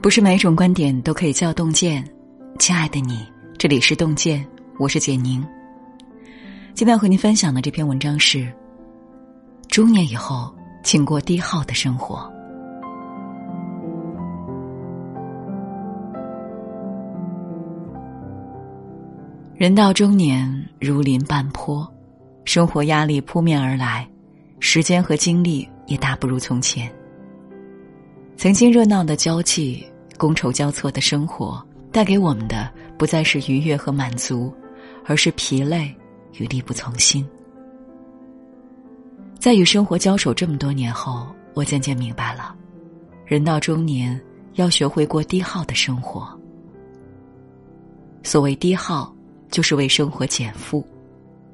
[0.00, 2.04] 不是每一种观点都可以叫洞见，
[2.58, 3.24] 亲爱的你，
[3.56, 4.44] 这里是洞见，
[4.78, 5.42] 我是简宁。
[6.74, 8.52] 今天要和您分享的这篇文章是：
[9.68, 10.52] 中年以后，
[10.82, 12.30] 请过低耗的生活。
[19.54, 21.88] 人到中年，如临半坡，
[22.44, 24.08] 生活压力扑面而来，
[24.64, 26.88] 时间和精力也大不如从前。
[28.36, 29.84] 曾经热闹的交际。
[30.18, 34.54] 觥筹交错的生活带给我们的不再是愉悦和满足，
[35.04, 35.92] 而是疲累
[36.38, 37.26] 与力不从心。
[39.40, 42.54] 在与生活交手这么多年后，我渐渐明白了，
[43.26, 44.20] 人到中年
[44.54, 46.38] 要学会过低耗的生活。
[48.22, 49.12] 所谓低耗，
[49.50, 50.86] 就是为生活减负，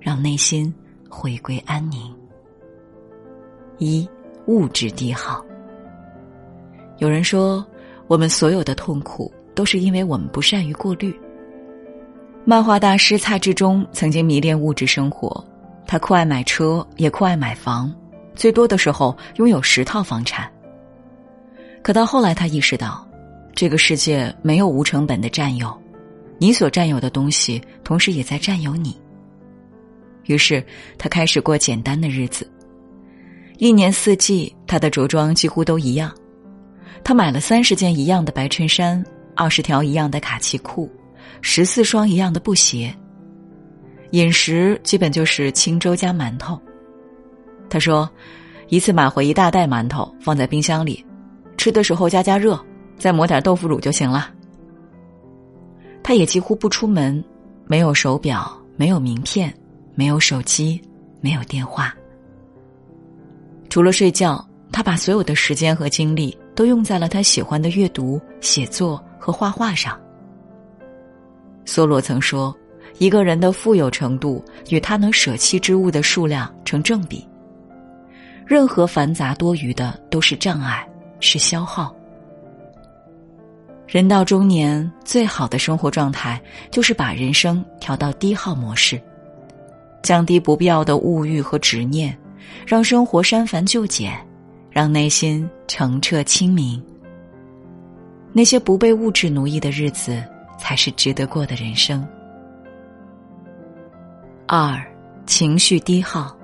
[0.00, 0.72] 让内心
[1.10, 2.10] 回归安宁。
[3.78, 4.08] 一
[4.46, 5.44] 物质低耗。
[6.98, 7.64] 有人说。
[8.06, 11.18] 我们所有的痛苦，都是因为我们不善于过滤。
[12.44, 15.42] 漫画大师蔡志忠曾经迷恋物质生活，
[15.86, 17.90] 他酷爱买车，也酷爱买房，
[18.34, 20.52] 最多的时候拥有十套房产。
[21.82, 23.08] 可到后来，他意识到，
[23.54, 25.74] 这个世界没有无成本的占有，
[26.36, 28.94] 你所占有的东西，同时也在占有你。
[30.26, 30.62] 于是，
[30.98, 32.46] 他开始过简单的日子，
[33.58, 36.12] 一年四季，他的着装几乎都一样。
[37.04, 39.04] 他买了三十件一样的白衬衫，
[39.36, 40.90] 二十条一样的卡其裤，
[41.40, 42.94] 十四双一样的布鞋。
[44.10, 46.60] 饮食基本就是清粥加馒头。
[47.68, 48.10] 他说，
[48.68, 51.04] 一次买回一大袋馒头放在冰箱里，
[51.56, 52.58] 吃的时候加加热，
[52.98, 54.30] 再抹点豆腐乳就行了。
[56.02, 57.22] 他也几乎不出门，
[57.66, 59.52] 没有手表，没有名片，
[59.94, 60.80] 没有手机，
[61.20, 61.94] 没有电话。
[63.74, 66.38] 除了睡觉，他把所有的时间和精力。
[66.54, 70.00] 都用在了他喜欢的阅读、写作和画画上。
[71.66, 72.56] 梭罗曾说
[72.98, 77.26] ：“一个人的富有程度与他能舍弃之物的数量成正比。
[78.46, 80.88] 任何繁杂多余的都是障碍，
[81.18, 81.92] 是消耗。
[83.88, 86.40] 人到中年，最好的生活状态
[86.70, 89.02] 就是把人生调到低耗模式，
[90.04, 92.16] 降低不必要的物欲和执念，
[92.66, 94.16] 让生活删繁就简。”
[94.74, 96.82] 让内心澄澈清明。
[98.32, 100.20] 那些不被物质奴役的日子，
[100.58, 102.04] 才是值得过的人生。
[104.48, 104.84] 二，
[105.26, 106.36] 情绪低耗。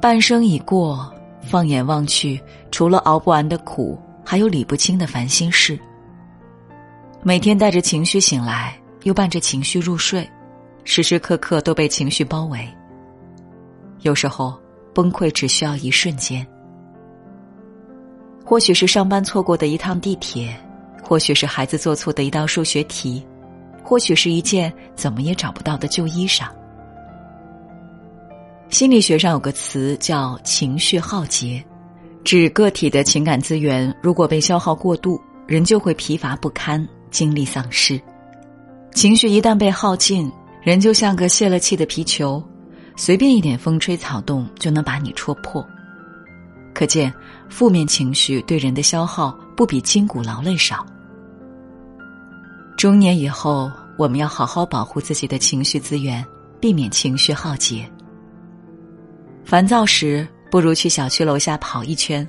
[0.00, 1.12] 半生已过，
[1.42, 5.78] 放眼望去，除了熬不完的苦，还有理不清的烦心事。
[7.22, 10.26] 每天带着情绪醒来，又伴着情绪入睡，
[10.84, 12.66] 时时刻刻都被情绪包围。
[14.02, 14.58] 有时候。
[14.92, 16.44] 崩溃只需要一瞬间，
[18.44, 20.52] 或许是上班错过的一趟地铁，
[21.00, 23.24] 或许是孩子做错的一道数学题，
[23.84, 26.48] 或许是一件怎么也找不到的旧衣裳。
[28.68, 31.64] 心理学上有个词叫“情绪耗竭”，
[32.24, 37.98] 指个体的情感资源如果被消耗过度，人就会疲乏不堪、精力丧失。
[38.92, 40.30] 情绪一旦被耗尽，
[40.62, 42.42] 人就像个泄了气的皮球。
[43.02, 45.66] 随便一点风吹草动就能把你戳破，
[46.74, 47.10] 可见
[47.48, 50.84] 负面情绪对人的消耗不比筋骨劳累少。
[52.76, 56.22] 中年以后，我们要好好保护自己的情绪资源，
[56.60, 57.90] 避免情绪耗竭。
[59.46, 62.28] 烦躁时，不如去小区楼下跑一圈，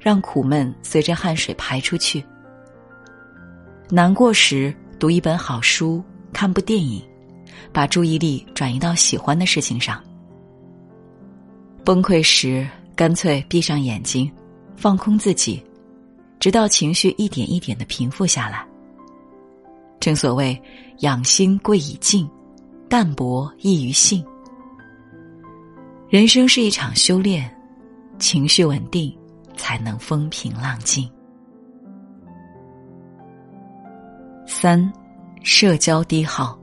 [0.00, 2.24] 让苦闷随着汗水排出去。
[3.90, 6.02] 难过时，读一本好书，
[6.32, 7.02] 看部电影。
[7.72, 10.02] 把注意力转移到喜欢的事情上。
[11.84, 14.30] 崩溃时，干脆闭上眼睛，
[14.76, 15.62] 放空自己，
[16.40, 18.66] 直到情绪一点一点的平复下来。
[20.00, 20.60] 正所谓
[21.00, 22.28] “养心贵以静，
[22.88, 24.24] 淡泊易于性”。
[26.08, 27.52] 人生是一场修炼，
[28.18, 29.16] 情绪稳定，
[29.56, 31.10] 才能风平浪静。
[34.46, 34.92] 三，
[35.42, 36.58] 社交低耗。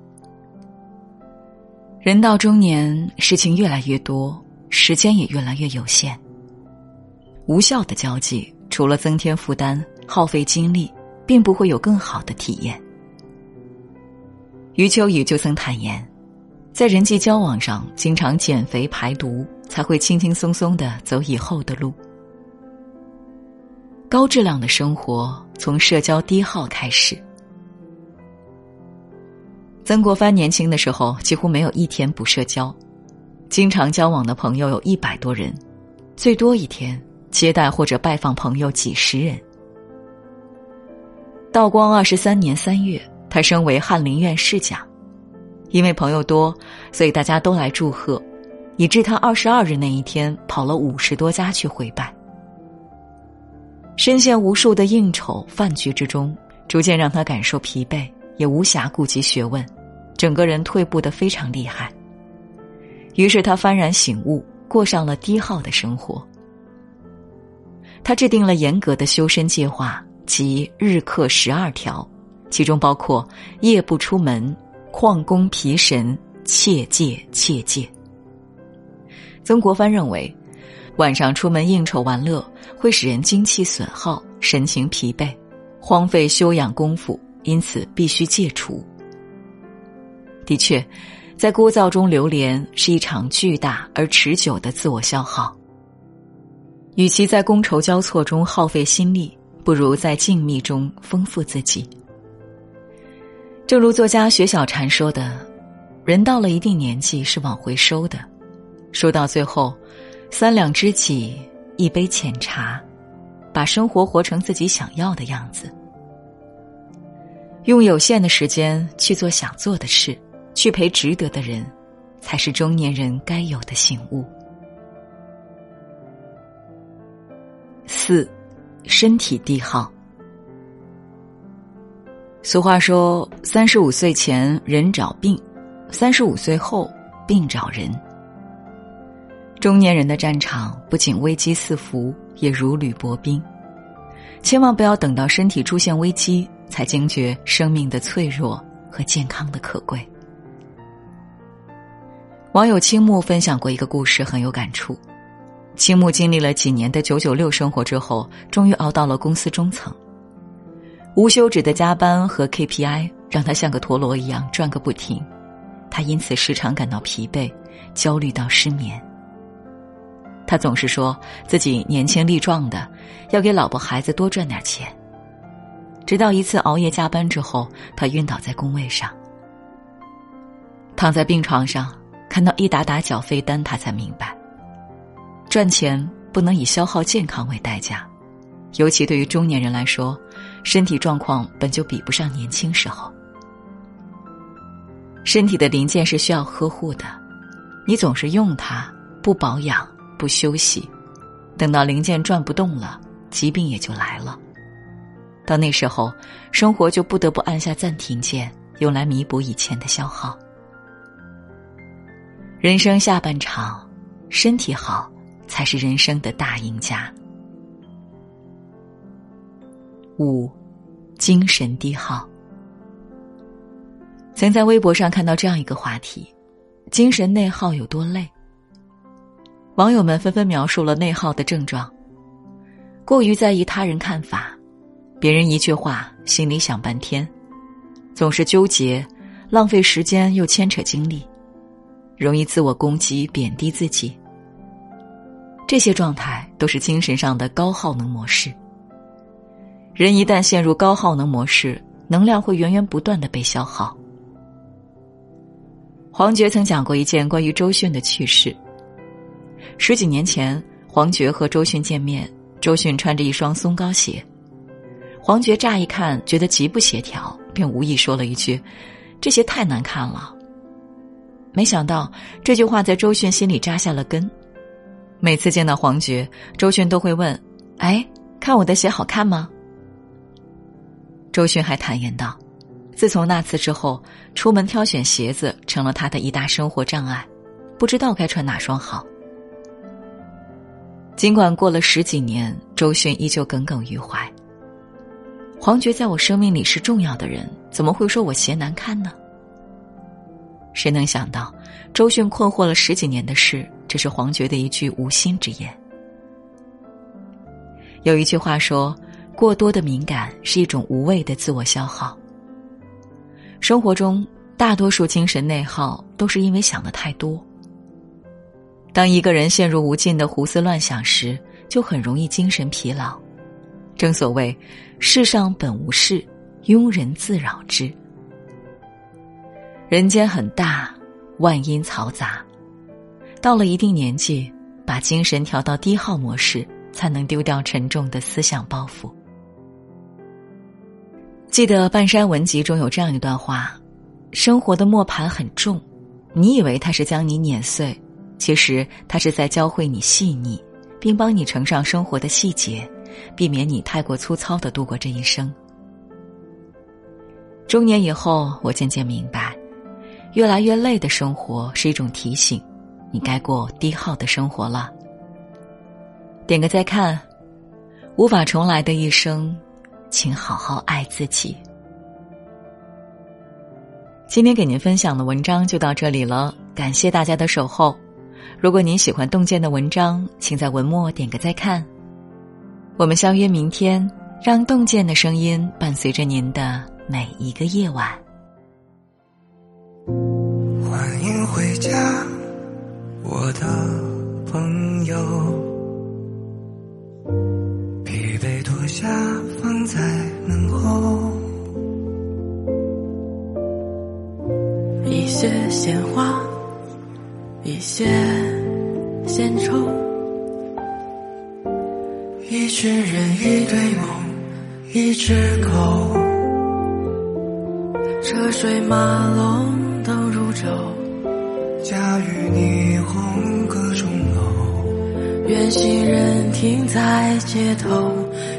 [2.04, 4.38] 人到中年，事情越来越多，
[4.70, 6.20] 时间也越来越有限。
[7.46, 10.92] 无效的交际，除了增添负担、耗费精力，
[11.26, 12.78] 并不会有更好的体验。
[14.74, 16.06] 余秋雨就曾坦言，
[16.74, 21.94] 在人际交往上，经常减肥排毒，才会轻轻松松的走以后的路。
[24.10, 27.18] 高质量的生活，从社交低耗开始。
[29.86, 32.74] 曾国藩年轻的时候几乎没有一天不社交，
[33.50, 35.54] 经常交往的朋友有一百多人，
[36.16, 37.00] 最多一天
[37.32, 39.38] 接待或者拜访朋友几十人。
[41.52, 43.00] 道光二十三年三月，
[43.30, 44.80] 他升为翰林院侍讲，
[45.70, 46.56] 因为朋友多，
[46.92, 48.22] 所以大家都来祝贺，
[48.78, 52.12] 以致他二十二日那一天跑了五十多家去回拜。
[53.98, 56.36] 深陷无数的应酬饭局之中，
[56.70, 59.64] 逐渐让他感受疲惫，也无暇顾及学问，
[60.24, 61.92] 整个人退步的非常厉害。
[63.16, 66.26] 于是他幡然醒悟，过上了低耗的生活。
[68.06, 72.10] 他制定了严格的修身计划，即日课十二条，
[72.50, 73.28] 其中包括
[73.60, 74.56] 夜不出门、
[74.94, 77.86] 旷工疲神、切戒切戒。
[79.44, 80.34] 曾国藩认为。
[80.98, 82.42] 晚上出门应酬玩乐，
[82.78, 85.36] 会使人精气损耗、神情疲惫，
[85.82, 88.86] 荒废修养功夫，因此必须戒除。
[90.46, 90.86] 的确，
[91.38, 95.56] 在聒噪中流连是一场巨大而持久的自我消耗。
[96.96, 101.90] 与其在觥筹交错中耗费心力，不如在静谧中丰富自己。
[103.66, 105.40] 正如作家雪小禅说的
[106.06, 108.20] ：“人到了一定年纪是往回收的，
[108.92, 109.76] 说到最后。”
[110.36, 111.40] 三两知己，
[111.78, 112.82] 一杯浅茶，
[113.54, 115.70] 把生活活成自己想要的样子。
[117.66, 120.18] 用有限的时间去做想做的事，
[120.54, 121.66] 去陪值得的人，
[122.22, 124.24] 才是中年人该有的醒悟。
[127.86, 128.30] 四，
[128.84, 129.92] 身体低耗。
[132.42, 135.40] 俗话说：“三十五岁前人找病，
[135.90, 136.92] 三十五岁后
[137.26, 137.90] 病找人。”
[139.62, 143.42] 中年人的战场不仅危机四伏，也如履薄冰。
[144.42, 148.62] 千万不要等到身体出现危机，才惊觉生命的脆弱
[148.92, 150.06] 和健康的可贵。
[152.54, 154.96] 网友青木分享过一个故事，很有感触。
[155.76, 159.92] 青木经历了几年的九九六生活之后，终于熬到了公司中层。
[161.16, 165.20] 无休止的加班和 KPI 让他像个陀螺一样转个不停，
[165.90, 167.52] 他因此时常感到疲惫、
[167.96, 169.02] 焦虑到失眠。
[170.46, 172.88] 他总是说自己年轻力壮的，
[173.32, 174.88] 要给老婆孩子多赚点钱。
[176.06, 179.10] 直到一次熬夜加班之后，他晕倒在工位上，
[180.96, 181.92] 躺在病床上，
[182.34, 184.36] 看到一沓沓缴费单，他才明白，
[185.48, 188.08] 赚钱不能以消耗健康为代价，
[188.78, 190.20] 尤其对于中年人来说，
[190.64, 193.14] 身体状况本就比不上年轻时候。
[195.24, 197.06] 身体的零件是需要呵护的，
[197.86, 198.92] 你总是用它
[199.22, 199.88] 不保养。
[200.18, 200.90] 不休息，
[201.56, 203.00] 等到零件转不动了，
[203.30, 204.40] 疾病也就来了。
[205.46, 206.12] 到那时候，
[206.52, 210.36] 生活就不得不按下暂停键，用来弥补以前的消耗。
[212.64, 213.86] 人生下半场，
[214.30, 215.12] 身体好
[215.50, 217.14] 才是人生的大赢家。
[220.18, 220.50] 五，
[221.18, 222.26] 精神低耗。
[224.34, 226.34] 曾在微博上看到这样一个话题：
[226.90, 228.26] 精神内耗有多累？
[229.76, 231.94] 网友们纷纷描述了内耗的症状：
[233.04, 234.58] 过于在意他人看法，
[235.20, 237.28] 别人一句话心里想半天，
[238.16, 239.06] 总是纠结，
[239.50, 241.28] 浪费时间又牵扯精力，
[242.18, 244.16] 容易自我攻击贬低自己。
[245.68, 248.54] 这些状态都是精神上的高耗能模式。
[249.94, 253.96] 人一旦陷入高耗能模式，能量会源源不断的被消耗。
[256.12, 258.56] 黄觉曾讲过一件关于周迅的趣事。
[259.78, 262.28] 十几年前，黄觉和周迅见面，
[262.60, 264.24] 周迅穿着一双松糕鞋，
[265.22, 268.62] 黄觉乍一看觉得极不协调，便无意说了一句
[269.22, 270.33] ：“这鞋太难看了。”
[271.54, 272.12] 没想到
[272.44, 274.30] 这句话在周迅心里扎下了根，
[275.20, 277.40] 每次见到黄觉，周迅都会问
[277.78, 278.06] ：“哎，
[278.40, 279.48] 看我的鞋好看吗？”
[281.32, 282.38] 周迅还坦言道
[282.96, 284.02] ：“自从那次之后，
[284.36, 287.26] 出门挑选鞋子成了他的一大生活障碍，
[287.78, 289.06] 不知道该穿哪双好。”
[291.16, 294.30] 尽管过了十几年，周迅依旧耿耿于怀。
[295.60, 299.14] 黄觉在我生命里是重要的人，怎么会说我鞋难看呢？
[300.74, 301.54] 谁能想到，
[301.94, 305.72] 周迅困惑了十几年的事，只是黄觉的一句无心之言。
[308.04, 308.96] 有一句话说
[309.38, 312.18] ：“过多的敏感是一种无谓的自我消耗。”
[313.62, 314.28] 生活中，
[314.58, 317.42] 大多数精神内耗都是因为想的太多。
[318.92, 321.40] 当一个人陷入无尽的胡思乱想时，
[321.70, 323.18] 就很容易精神疲劳。
[323.96, 324.56] 正所谓
[325.00, 326.24] “世上本无事，
[326.66, 327.90] 庸人自扰之”。
[329.94, 330.92] 人间很大，
[331.38, 332.44] 万因嘈杂。
[333.40, 334.52] 到了一定年纪，
[334.88, 339.14] 把精神调到低号模式，才能丢掉沉重的思想包袱。
[341.48, 343.80] 记得《半山文集》中有这样一段话
[344.34, 345.80] ：“生活的磨盘很重，
[346.34, 347.96] 你以为它是将你碾碎，
[348.40, 350.60] 其实它是在教会你细腻，
[351.00, 352.90] 并帮你乘上生活的细节，
[353.36, 355.54] 避免你太过粗糙的度过这一生。”
[357.70, 359.56] 中年以后，我渐渐明白，
[360.34, 362.62] 越来越累的生活是一种提醒，
[363.12, 364.92] 你该过低耗的生活了。
[366.46, 367.20] 点个再看，
[368.16, 369.56] 无法重来的一生，
[370.10, 371.56] 请好好爱自己。
[374.28, 377.96] 今天给您分享的文章就到这里了，感谢大家的守候。
[378.60, 381.86] 如果您喜欢洞见的文章，请在文末点个再看。
[382.98, 384.10] 我们相约明天，
[384.44, 386.84] 让洞见的声音伴随着您的。
[387.06, 388.10] 每一个夜晚，
[390.96, 392.24] 欢迎回家，
[393.24, 393.66] 我的
[394.46, 395.16] 朋友。
[398.06, 399.08] 疲惫脱下，
[399.60, 400.00] 放在
[400.46, 401.32] 门后。
[405.04, 406.40] 一些鲜花，
[407.64, 408.06] 一些
[409.26, 409.74] 献丑，
[412.52, 414.06] 一群人，一堆梦，
[414.94, 415.34] 一只
[415.64, 416.16] 狗。
[418.22, 419.74] 车水马龙
[420.54, 420.64] 灯如昼，
[421.84, 424.42] 驾驭霓虹各钟楼。
[425.48, 428.12] 远行人停在街头，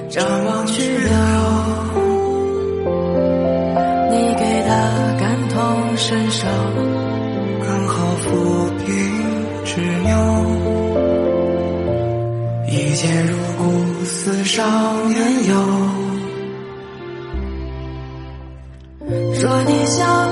[0.08, 1.10] 张望去留。
[4.10, 6.46] 你给的感同身受，
[7.62, 8.86] 刚好抚平
[9.64, 10.10] 执拗。
[12.68, 14.62] 一见如故，似少
[15.08, 15.54] 年游。
[19.40, 20.23] 若你想